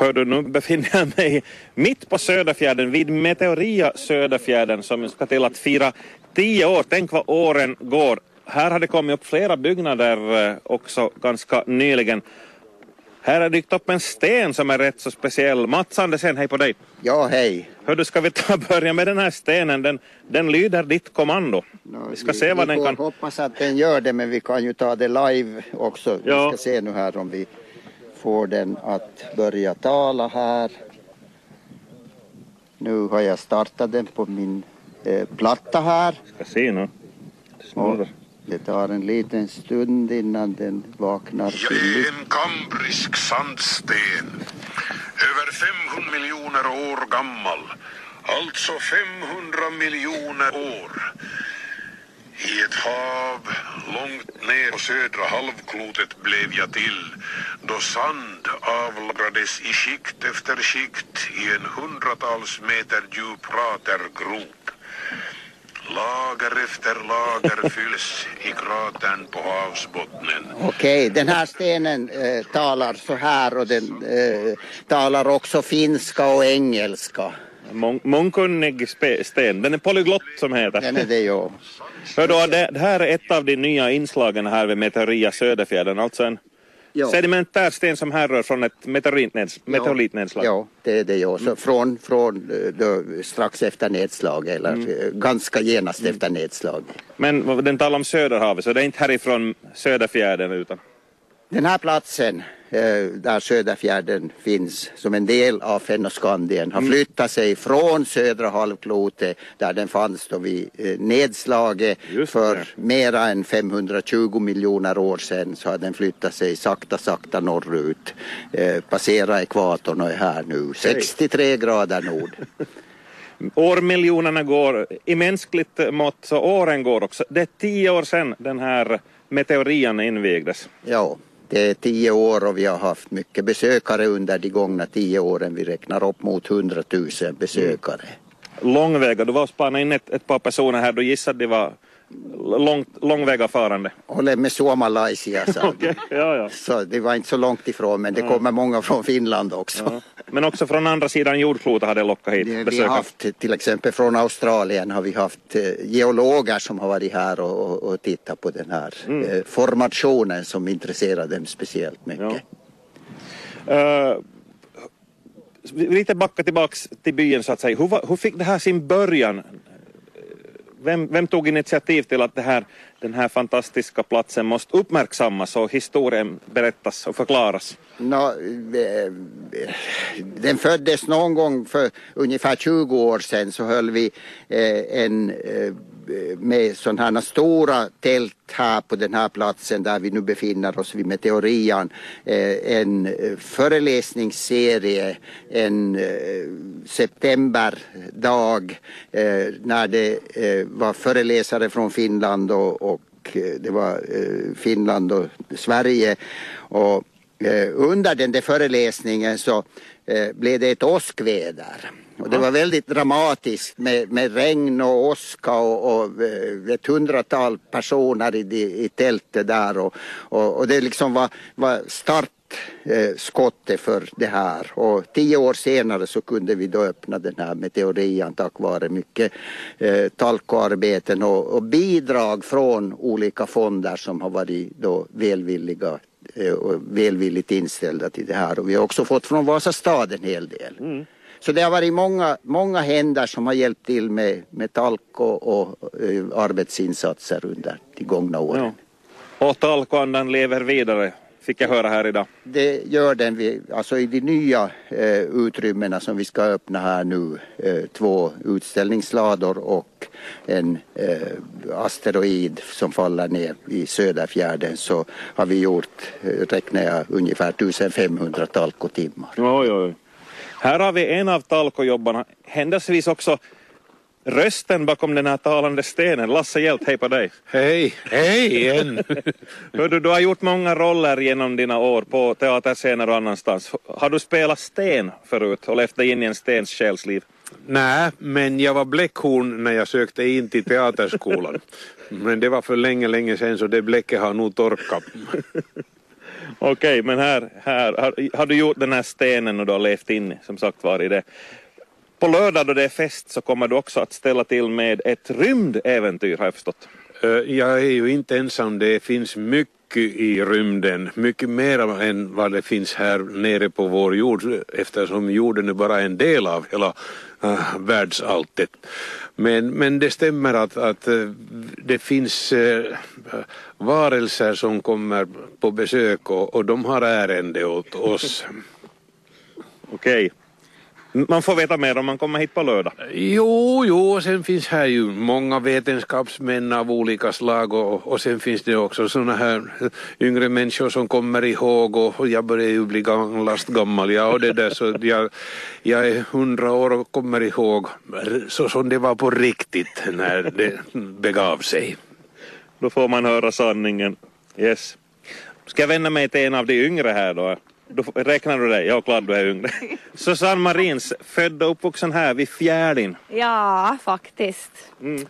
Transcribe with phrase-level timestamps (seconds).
[0.00, 1.42] Hör du, nu befinner jag mig
[1.74, 5.92] mitt på Söderfjärden vid Meteoria Söderfjärden som ska till att fira
[6.34, 6.84] tio år.
[6.88, 8.20] Tänk vad åren går.
[8.44, 12.22] Här har det kommit upp flera byggnader eh, också ganska nyligen.
[13.20, 15.66] Här har dykt upp en sten som är rätt så speciell.
[15.66, 16.74] Mats Andersen, hej på dig.
[17.00, 17.70] Ja, hej.
[17.84, 19.82] Hördu, ska vi ta börja med den här stenen?
[19.82, 21.62] Den, den lyder ditt kommando.
[21.82, 22.96] No, vi ska se vad vi den kan...
[22.96, 26.20] hoppas att den gör det, men vi kan ju ta det live också.
[26.24, 26.50] Ja.
[26.50, 27.46] Vi ska se nu här om vi
[28.18, 30.70] får den att börja tala här.
[32.78, 34.62] Nu har jag startat den på min
[35.04, 36.20] eh, platta här.
[36.34, 36.88] Ska se nu.
[38.46, 44.26] Det tar en liten stund innan den vaknar Jag är en kambrisk sandsten.
[45.28, 47.58] Över 500 miljoner år gammal.
[48.22, 51.12] Alltså 500 miljoner år.
[52.38, 53.40] I ett hav
[53.86, 57.14] långt ner på södra halvklotet blev jag till
[57.62, 64.70] då sand avlagrades i skikt efter skikt i en hundratals meter djup kratergrop.
[65.88, 70.46] Lager efter lager fylls i kratern på havsbottnen.
[70.60, 74.54] Okej, den här stenen eh, talar så här och den eh,
[74.88, 77.32] talar också finska och engelska.
[77.72, 78.88] Mång, mångkunnig
[79.22, 79.62] sten.
[79.62, 80.80] Den är polyglott som heter.
[80.80, 81.48] Den är det ju.
[82.16, 85.98] Hör då, det, det här är ett av de nya inslagen här vid Meteoria Söderfjärden.
[85.98, 86.38] Alltså en
[86.92, 87.10] Ja.
[87.10, 90.44] sedimentär sten som härrör från ett meteoritneds, meteoritnedslag.
[90.44, 91.38] Ja, det är det ju.
[91.38, 96.84] Så från, från eh, då, strax efter nedslag eller eh, ganska genast efter nedslag.
[97.16, 100.78] Men den talar om Söderhavet så det är inte härifrån Söderfjärden utan
[101.48, 108.04] Den här platsen där Söderfjärden finns som en del av Fennoskandien har flyttat sig från
[108.04, 115.18] södra halvklotet där den fanns då vid eh, nedslaget för mera än 520 miljoner år
[115.18, 118.14] sedan så har den flyttat sig sakta sakta norrut.
[118.52, 122.36] Eh, passerat ekvatorn och är här nu 63 grader nord.
[123.54, 127.24] årmiljonerna går i mänskligt mått så åren går också.
[127.28, 130.68] Det är tio år sedan den här meteorian invigdes.
[130.84, 131.16] Ja,
[131.48, 135.54] det är tio år och vi har haft mycket besökare under de gångna tio åren.
[135.54, 138.02] Vi räknar upp mot 100 000 besökare.
[138.60, 138.74] Mm.
[138.74, 141.72] Långväga, du var och spanade in ett, ett par personer här, du gissade det var
[142.58, 143.92] långt, långväga farande.
[144.06, 145.74] Håller med Suomalaisia de.
[146.10, 146.48] Ja, ja.
[146.48, 149.84] Så det var inte så långt ifrån men det kommer många från Finland också.
[149.84, 150.00] ja.
[150.32, 152.88] Men också från andra sidan jordklotet hade lockat hit Det, vi har besökare.
[152.88, 157.70] haft till exempel från Australien har vi haft eh, geologer som har varit här och,
[157.70, 159.30] och, och tittat på den här Mm.
[159.30, 162.42] eh, formationen som intresserar dem speciellt mycket.
[163.66, 164.16] Eh,
[165.72, 167.76] lite backa tillbaks till byn så att säga.
[167.76, 169.42] Hur, hur fick det här sin början?
[170.82, 172.64] Vem, vem tog initiativ till att det här,
[173.00, 177.78] den här fantastiska platsen måste uppmärksammas och historien berättas och förklaras?
[177.98, 178.26] No,
[178.76, 179.12] eh,
[180.24, 184.10] den föddes någon gång för ungefär 20 år sedan så höll vi
[184.48, 185.74] eh, en eh,
[186.38, 190.94] med sådana här stora tält här på den här platsen där vi nu befinner oss
[190.94, 191.92] vid Meteorian.
[192.24, 195.16] Eh, en eh, föreläsningsserie
[195.50, 196.04] en eh,
[196.86, 198.80] septemberdag
[199.62, 200.18] när det
[200.64, 203.00] var föreläsare från Finland och, och
[203.60, 204.00] det var
[204.54, 205.26] Finland och
[205.56, 206.16] Sverige.
[206.54, 207.04] Och
[207.74, 209.64] under den där föreläsningen så
[210.34, 211.90] blev det ett åskväder.
[212.18, 217.58] Och det var väldigt dramatiskt med, med regn och åska och, och eh, ett hundratal
[217.58, 218.40] personer i,
[218.84, 222.30] i, tältet där och, och, och det liksom var, var start
[222.84, 224.70] eh, skottet för det här.
[224.74, 229.32] Och tio år senare så kunde vi då öppna den här meteorian tack vare mycket
[229.78, 235.98] eh, talkoarbeten och, och bidrag från olika fonder som har varit då välvilliga
[236.34, 238.58] eh, och välvilligt inställda till det här.
[238.58, 240.76] Och vi har också fått från Vasastad en hel del.
[240.80, 241.06] Mm.
[241.40, 245.60] Så det har varit många, många händer som har hjälpt till med, med talk och,
[245.60, 248.72] och eh, arbetsinsatser under de gångna åren.
[249.38, 249.48] Ja.
[249.48, 252.26] Och talkoandan lever vidare, fick jag höra här idag.
[252.44, 257.04] Det gör den vi, alltså i de nya eh, utrymmena som vi ska öppna här
[257.04, 260.06] nu, eh, två utställningslador och
[260.46, 261.18] en eh,
[261.74, 268.46] asteroid som faller ner i Söderfjärden så har vi gjort, eh, räknar jag, ungefär 1500
[268.46, 269.30] talkotimmar.
[269.36, 269.94] Oj, oj.
[270.60, 273.38] Här har vi en av talkojobbarna, händelsevis också
[274.24, 276.30] rösten bakom den här talande stenen.
[276.30, 277.30] Lasse Hjelt, hej på dig.
[277.44, 279.02] Hej, hej igen!
[279.72, 283.72] Hör du, du har gjort många roller genom dina år på teaterscener och annanstans.
[283.86, 287.24] Har du spelat sten förut och levt dig in i en stens själsliv?
[287.66, 291.60] Nej, men jag var bläckhorn när jag sökte in till teaterskolan.
[292.08, 295.04] Men det var för länge, länge sedan så det bläcket har nog torkat.
[296.58, 300.10] Okej, men här, här har, har, du gjort den här stenen och du har levt
[300.10, 301.22] in som sagt var i det.
[302.18, 305.30] På lördag då det är fest så kommer du också att ställa till med ett
[305.30, 306.88] rymdäventyr har jag förstått.
[307.22, 312.52] Eh, jag är ju inte ensam, det finns mycket i rymden, mycket mer än vad
[312.52, 316.94] det finns här nere på vår jord eftersom jorden är bara en del av hela
[317.44, 318.70] uh, världsalltet.
[319.36, 321.30] Men, men det stämmer att, att eh,
[321.76, 322.96] det finns uh,
[323.78, 325.26] varelser som kommer
[325.60, 328.44] på besök och, och de har ärende åt oss.
[329.92, 330.30] Okej.
[331.28, 332.92] Man får veta mer om man kommer hit på lördag.
[333.12, 338.62] Jo, jo, sen finns här ju många vetenskapsmän av olika slag och, och sen finns
[338.62, 339.62] det också sådana här
[340.20, 344.52] yngre människor som kommer ihåg och, jag börjar ju bli gammalast gammal ja, och det
[344.52, 345.30] där så jag,
[345.82, 347.86] jag är hundra år och kommer ihåg
[348.48, 350.78] så som det var på riktigt när det
[351.20, 351.96] begav sig.
[352.78, 354.16] Då får man höra sanningen.
[354.56, 354.96] Yes.
[355.66, 357.56] Ska jag vända mig till en av de yngre här då?
[357.88, 358.86] Då räknar du dig?
[358.86, 359.70] Ja, klart du är yngre.
[360.14, 363.16] Susanne Marins, född och uppvuxen här vid Fjärdin.
[363.28, 364.92] Ja, faktiskt.
[365.00, 365.26] Mm.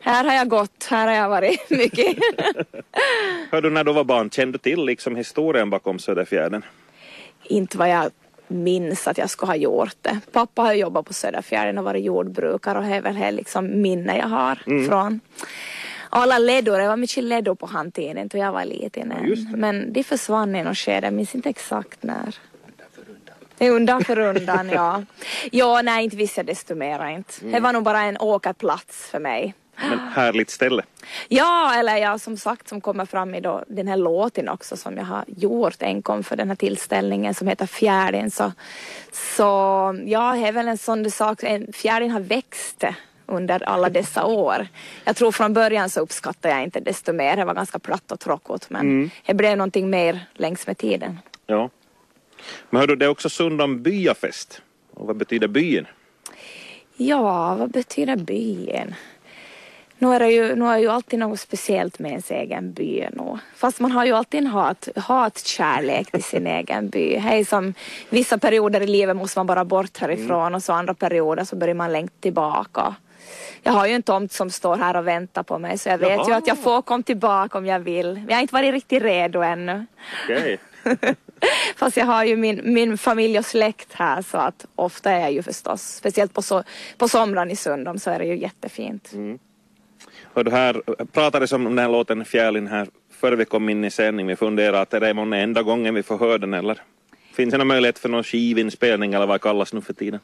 [0.00, 2.06] Här har jag gått, här har jag varit mycket.
[3.50, 6.64] Hör du när du var barn, kände du till liksom historien bakom Söderfjärden?
[7.44, 8.10] Inte vad jag
[8.48, 10.20] minns att jag skulle ha gjort det.
[10.32, 14.18] Pappa har jobbat på Söderfjärden och varit jordbrukare och det är väl det liksom minne
[14.18, 14.88] jag har mm.
[14.88, 15.20] från
[16.12, 19.12] alla ledor, det var mycket ledor på han tiden då jag var liten.
[19.22, 22.36] Ja, Men de försvann i något skede, jag minns inte exakt när.
[23.58, 25.02] Undan för undan, ja.
[25.50, 27.32] Ja, nej, inte visste jag desto mera inte.
[27.40, 27.52] Mm.
[27.52, 29.54] Det var nog bara en åkerplats för mig.
[29.76, 30.82] Men härligt ställe.
[31.28, 34.96] Ja, eller ja, som sagt som kommer fram i då, den här låten också som
[34.96, 38.30] jag har gjort enkom för den här tillställningen som heter Fjärdin.
[38.30, 38.52] Så,
[39.12, 39.42] så
[40.06, 41.40] ja, det är väl en sån sak,
[41.72, 42.84] fjärdin har växt
[43.32, 44.66] under alla dessa år.
[45.04, 47.36] Jag tror från början så uppskattade jag inte desto mer.
[47.36, 49.10] Det var ganska platt och tråkigt men mm.
[49.26, 51.18] det blev någonting mer längs med tiden.
[51.46, 51.70] Ja.
[52.70, 54.62] Men hördu, det är också Sundom byafest.
[54.94, 55.86] Och vad betyder byn?
[56.96, 58.94] Ja, vad betyder byn?
[60.02, 63.38] Nu är det ju, nu är ju alltid något speciellt med ens egen by nu.
[63.54, 67.16] Fast man har ju alltid en hat, hatkärlek till sin egen by.
[67.16, 67.74] Hej som
[68.10, 70.54] vissa perioder i livet måste man bara bort härifrån mm.
[70.54, 72.94] och så andra perioder så börjar man längta tillbaka.
[73.62, 76.10] Jag har ju en tomt som står här och väntar på mig så jag vet
[76.10, 76.28] Jaha.
[76.28, 78.24] ju att jag får komma tillbaka om jag vill.
[78.28, 79.86] Jag har inte varit riktigt redo ännu.
[80.24, 80.58] Okay.
[81.76, 85.32] Fast jag har ju min, min familj och släkt här så att ofta är jag
[85.32, 86.62] ju förstås, speciellt på, so
[86.98, 89.12] på somrarna i Sundom så är det ju jättefint.
[89.12, 89.38] Mm.
[90.24, 90.82] Och det här
[91.12, 94.26] pratades om den här låten Fjälin här före vi kom in i sändning.
[94.26, 96.82] Vi funderade att det är månne enda gången vi får höra den eller?
[97.32, 100.20] Finns det någon möjlighet för någon skivinspelning eller vad kallas nu för tiden?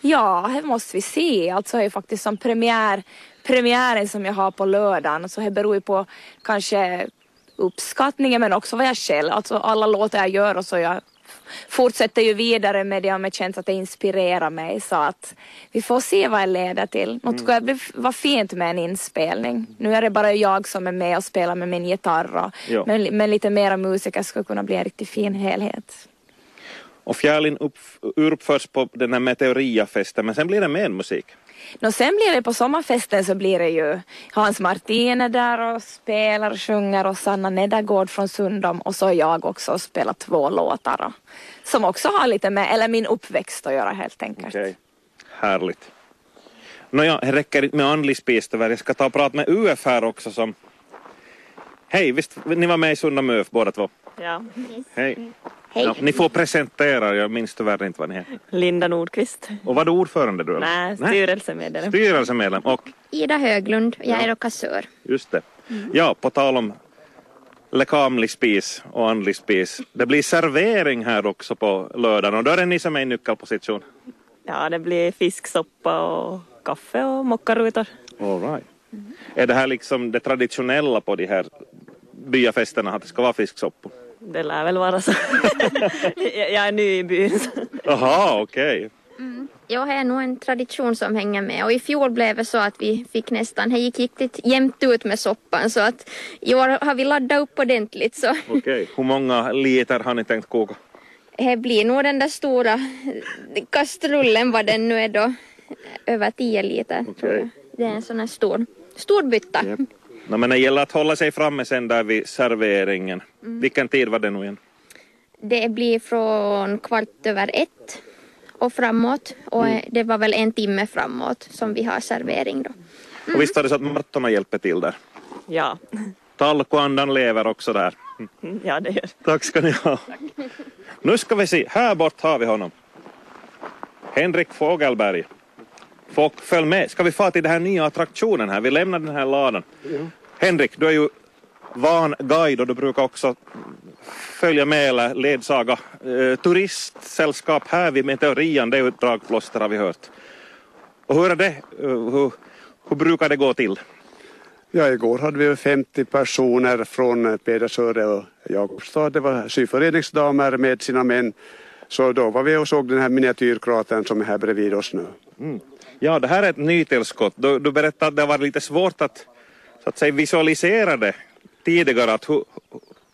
[0.00, 1.50] Ja, det måste vi se.
[1.50, 3.02] Alltså det är faktiskt som premiär,
[3.42, 6.06] premiären som jag har på lördagen så det beror ju på
[6.42, 7.06] kanske
[7.56, 11.00] uppskattningen men också vad jag själv, alltså alla låtar jag gör och så jag
[11.68, 15.34] fortsätter ju vidare med det om jag känns att det inspirerar mig så att
[15.72, 17.20] vi får se vad det leder till.
[17.22, 17.62] Något mm.
[17.66, 19.66] skulle vara fint med en inspelning.
[19.78, 23.16] Nu är det bara jag som är med och spelar med min gitarr och, men,
[23.16, 26.08] men lite mera musiker skulle kunna bli en riktigt fin helhet.
[27.04, 27.78] Och Fjärlin upp,
[28.16, 31.26] uppförs på den här Meteoria-festen men sen blir det mer musik.
[31.80, 34.00] No, sen blir det på sommarfesten så blir det ju
[34.32, 39.12] Hans Martin är där och spelar och sjunger och Sanna Nedergård från Sundom och så
[39.12, 41.12] jag också och spelar två låtar
[41.64, 44.48] som också har lite med, eller min uppväxt att göra helt enkelt.
[44.48, 44.74] Okay.
[45.30, 45.90] Härligt.
[46.90, 48.70] Nåja, det räcker inte med andlig spis tyvärr.
[48.70, 50.54] Jag ska ta och prata med UF här också som
[51.88, 53.88] Hej, visst ni var med i Sundom UF båda två?
[54.16, 54.44] Ja.
[54.94, 55.32] Hej.
[55.74, 55.84] Hej.
[55.84, 58.38] Ja, ni får presentera, jag minns tyvärr inte vad ni heter.
[58.50, 59.48] Linda Nordqvist.
[59.64, 60.58] Och var du ordförande du?
[60.58, 61.88] Nej, styrelsemedlem.
[61.88, 62.88] Styrelsemedlem och?
[63.10, 64.84] Ida Höglund, jag är då kassör.
[65.02, 65.42] Just det.
[65.70, 65.90] Mm.
[65.94, 66.72] Ja, på tal om
[67.70, 69.80] lekamlig spis och andlig spis.
[69.92, 73.04] Det blir servering här också på lördagen och då är det ni som är i
[73.04, 73.82] nyckelposition.
[74.44, 77.86] Ja, det blir fisksoppa och kaffe och mockarutor.
[78.20, 78.64] All right.
[78.92, 79.12] Mm.
[79.34, 81.46] Är det här liksom det traditionella på de här
[82.12, 83.92] byafesterna att det ska vara fisksoppor?
[84.24, 85.12] Det lär väl vara så.
[86.34, 87.40] jag är ny i byn.
[87.84, 88.76] Jaha, okej.
[88.76, 88.90] Okay.
[89.18, 89.48] Mm.
[89.66, 92.58] Ja, det är nog en tradition som hänger med och i fjol blev det så
[92.58, 96.10] att vi fick nästan, det gick riktigt jämnt ut med soppan så att
[96.40, 98.30] i år har vi laddat upp ordentligt så.
[98.30, 98.86] Okej, okay.
[98.96, 100.74] hur många liter har ni tänkt koka?
[101.36, 102.80] Det blir nog den där stora
[103.70, 105.34] kastrullen vad den nu är då,
[106.06, 107.14] över 10 liter okay.
[107.14, 107.48] tror jag.
[107.72, 109.64] Det är en sån här stor, stor bytta.
[109.66, 109.80] Yep.
[110.26, 113.22] No, men det gäller att hålla sig framme sen där vid serveringen.
[113.42, 113.60] Mm.
[113.60, 114.56] Vilken tid var det nu igen?
[115.40, 118.02] Det blir från kvart över ett
[118.52, 119.84] och framåt och mm.
[119.88, 122.70] det var väl en timme framåt som vi har servering då.
[122.70, 123.36] Mm.
[123.36, 124.96] Och visst var det så att Martorna hjälper till där?
[125.46, 125.78] Ja,
[126.36, 127.94] Talkoandan lever också där.
[128.42, 129.98] Mm, Ja, det gör Tack ska ni ha.
[131.02, 132.70] Nu ska vi se, här bort har vi honom.
[134.14, 135.24] Henrik Fogelberg.
[136.12, 136.90] Folk, följ med.
[136.90, 138.60] Ska vi få till den här nya attraktionen här?
[138.60, 139.62] Vi lämnar den här ladan.
[140.38, 141.08] Henrik, du är ju
[141.74, 143.34] van guide och du brukar också
[144.40, 145.72] följa med eller ledsaga
[146.04, 148.70] eh, turistsällskap här vid Meteorian.
[148.70, 150.10] Det är ju ett dragplåster har vi hört.
[151.06, 151.46] Och hur är det?
[151.46, 152.32] Eh, hur,
[152.88, 153.80] hur brukar det gå till?
[154.70, 159.10] Ja, igår hade vi 50 personer från Pedersöre och Jakobstad.
[159.10, 161.32] Det var syföreningsdamer med sina män.
[161.88, 165.06] Så då var vi och såg den här miniatyrkratern som är här bredvid oss nu.
[166.04, 167.32] Ja, det här är ett nytillskott.
[167.36, 169.26] Du, du berättade att det var lite svårt att,
[169.82, 171.14] så att säga, visualisera det
[171.64, 172.12] tidigare.
[172.12, 172.44] Att hur,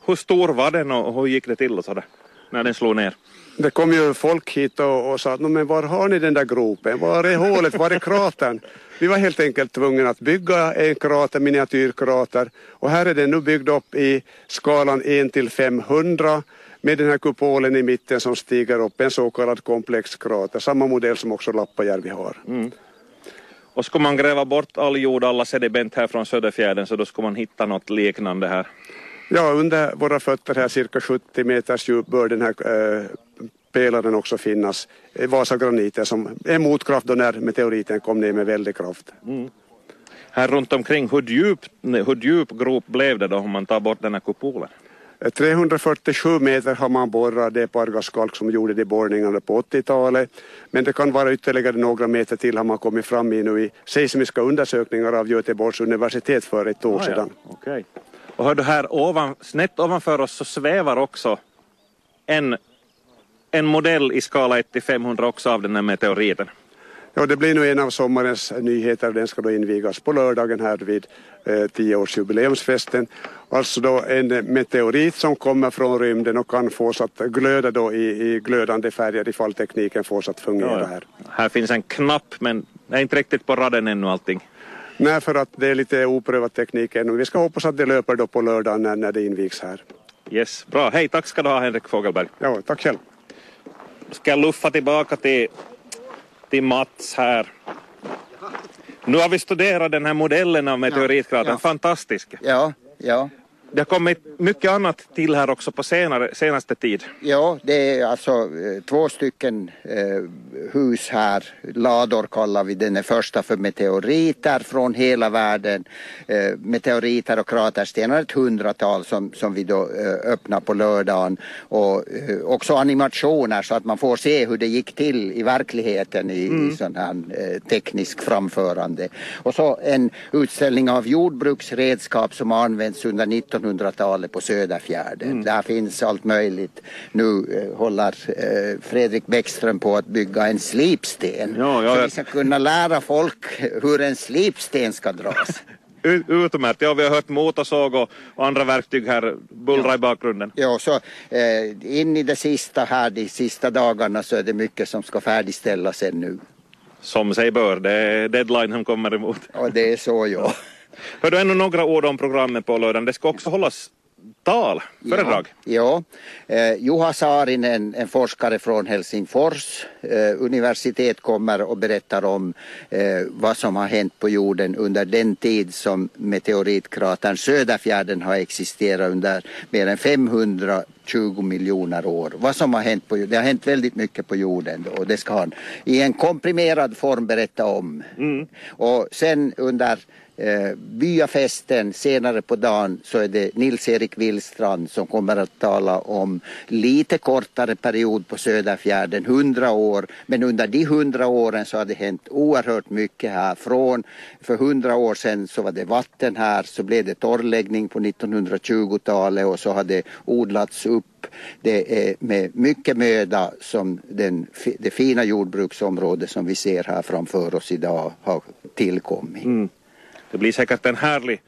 [0.07, 2.04] hur stor var den och hur gick det till och så där,
[2.50, 3.14] när den slog ner?
[3.57, 6.45] Det kom ju folk hit och, och sa att men var har ni den där
[6.45, 6.99] gropen?
[6.99, 7.75] Var är hålet?
[7.75, 8.61] Var är kratern?
[8.99, 12.50] Vi var helt enkelt tvungna att bygga en krater, miniatyrkrater.
[12.68, 16.42] Och här är den nu byggd upp i skalan 1 till 500
[16.80, 20.58] med den här kupolen i mitten som stiger upp, en så kallad komplexkrater.
[20.58, 22.37] Samma modell som också Lappajärvi har.
[23.75, 27.23] Och ska man gräva bort all jord, alla sediment här från Söderfjärden så då ska
[27.23, 28.66] man hitta något liknande här.
[29.30, 32.54] Ja, under våra fötter här cirka 70 meters djup bör den här
[32.99, 33.04] eh,
[33.73, 34.88] pelaren också finnas.
[35.14, 39.12] Eh, Vasagraniten som är motkraft då när meteoriten kom ner med väldig kraft.
[40.30, 44.02] Här runt omkring, hur djup, hur djup grop blev det då om man tar bort
[44.02, 44.68] den här kupolen?
[45.21, 50.31] Eh, 347 meter har man borrat, det är Pargaskalk som gjorde de borrningarna på 80-talet.
[50.71, 53.71] Men det kan vara ytterligare några meter till har man kommit fram i nu i
[53.85, 57.31] seismiska undersökningar av Göteborgs universitet för ett år sedan.
[57.49, 57.85] Okej.
[58.37, 61.39] Och hör du här ovan, snett ovanför oss så svävar också
[62.27, 62.57] en,
[63.51, 66.49] en modell i skala 1 till 500 också av den här meteoriten.
[67.19, 69.13] Ja, det blir nu en av sommarens nyheter.
[69.13, 71.07] Den ska då invigas på lördagen här vid
[71.45, 73.07] eh, 10-årsjubileumsfesten.
[73.49, 78.35] Alltså då en meteorit som kommer från rymden och kan fås att glöda då i,
[78.35, 81.05] i glödande färger ifall tekniken fås att fungera här.
[81.29, 84.49] Här finns en knapp men det är inte riktigt på raden ännu allting.
[84.97, 87.13] Nej, för att det är lite oprövad teknik ännu.
[87.13, 89.83] Vi ska hoppas att det löper då på lördagen när, när det invigs här.
[90.31, 90.91] Yes, bra.
[90.91, 92.29] Hej, tack ska du ha Henrik Fogelberg.
[92.39, 92.99] Ja, tack själv.
[94.11, 95.49] Ska jag luffa tillbaka till,
[96.50, 97.52] till Mats här.
[99.05, 101.59] Nu har vi studerat den här modellen av meteoritkratern, ja.
[101.59, 102.35] fantastisk.
[102.40, 103.28] Ja, ja.
[103.73, 107.05] Det har kommit mycket annat till här också på senare, senaste tid.
[107.21, 110.23] Ja, det är alltså eh, två stycken eh,
[110.73, 111.45] hus här.
[111.75, 115.85] Lador kallar vi den första för meteoriter från hela världen.
[116.27, 121.37] Eh, meteoriter och kraterstenar, ett hundratal som, som vi då eh, öppnar på lördagen.
[121.69, 126.31] Och eh, också animationer så att man får se hur det gick till i verkligheten
[126.31, 126.71] i, mm.
[126.71, 129.09] i sån här eh, teknisk framförande.
[129.35, 135.31] Och så en utställning av jordbruksredskap som används under 19 1800-talet på Söderfjärden.
[135.31, 135.45] Mm.
[135.45, 136.83] Där finns allt möjligt.
[137.12, 141.55] Nu eh, håller eh, Fredrik Bäckström på att bygga en slipsten.
[141.59, 143.45] Ja, ja, Så vi ska kunna lära folk
[143.83, 145.62] hur en slipsten ska dras.
[146.29, 149.95] Utmärkt, ja vi har hört motorsåg och, och andra verktyg här bullra ja.
[149.95, 150.53] i bakgrunden.
[150.55, 154.88] Ja, så eh, in i det sista här de sista dagarna så är det mycket
[154.88, 156.38] som ska färdigställas ännu.
[157.00, 159.41] Som sig bör, det är deadline som kommer emot.
[159.53, 160.55] Ja, det är så ja.
[161.21, 163.05] Hör du ännu några ord om programmet på lördagen?
[163.05, 163.90] Det ska också hållas
[164.43, 165.49] tal, föredrag.
[165.64, 166.02] Ja,
[166.47, 166.57] ja.
[166.57, 172.55] Eh, Juha Saarinen, en forskare från Helsingfors eh, universitet kommer och berättar om
[172.90, 173.00] eh,
[173.31, 179.45] vad som har hänt på jorden under den tid som meteoritkratern Söderfjärden har existerat under
[179.71, 182.33] mer än 520 miljoner år.
[182.37, 183.31] Vad som har hänt på jorden.
[183.31, 187.26] Det har hänt väldigt mycket på jorden och det ska han i en komprimerad form
[187.26, 188.02] berätta om.
[188.69, 189.99] Och sen under
[190.38, 196.40] eh, byafesten senare på dagen så är det Nils-Erik Willstrand som kommer att tala om
[196.66, 200.07] lite kortare period på Söderfjärden, 100 år.
[200.26, 203.54] Men under de 100 åren så har det hänt oerhört mycket här.
[203.54, 204.02] Från
[204.40, 209.47] för 100 år sedan så var det vatten här, så blev det torrläggning på 1920-talet
[209.47, 211.04] och så har det odlats upp
[211.61, 214.47] det är med mycket möda som den,
[214.78, 218.42] det fina jordbruksområde som vi ser här framför oss idag har
[218.75, 219.45] tillkommit.
[219.45, 219.68] Mm.
[220.30, 221.40] Det blir säkert en härlig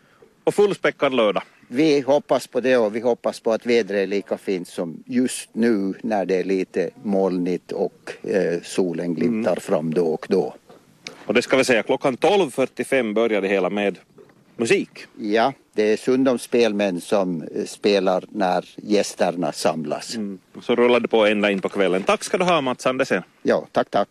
[0.44, 1.42] och fullspäckad lördag.
[1.68, 5.48] Vi hoppas på det och vi hoppas på att vädret är lika fint som just
[5.52, 10.54] nu när det är lite molnigt och eh, solen glimtar fram då och då.
[11.26, 13.98] Och det ska vi säga, klockan 12.45 börjar det hela med
[14.56, 14.90] musik.
[15.20, 20.16] Ja, det är Sundom spelmän som eh, spelar när gästerna samlas.
[20.62, 22.02] Så rullar det på ända in på kvällen.
[22.02, 23.22] Tack ska du ha Mats Andersen.
[23.42, 24.08] Ja, tack, tack.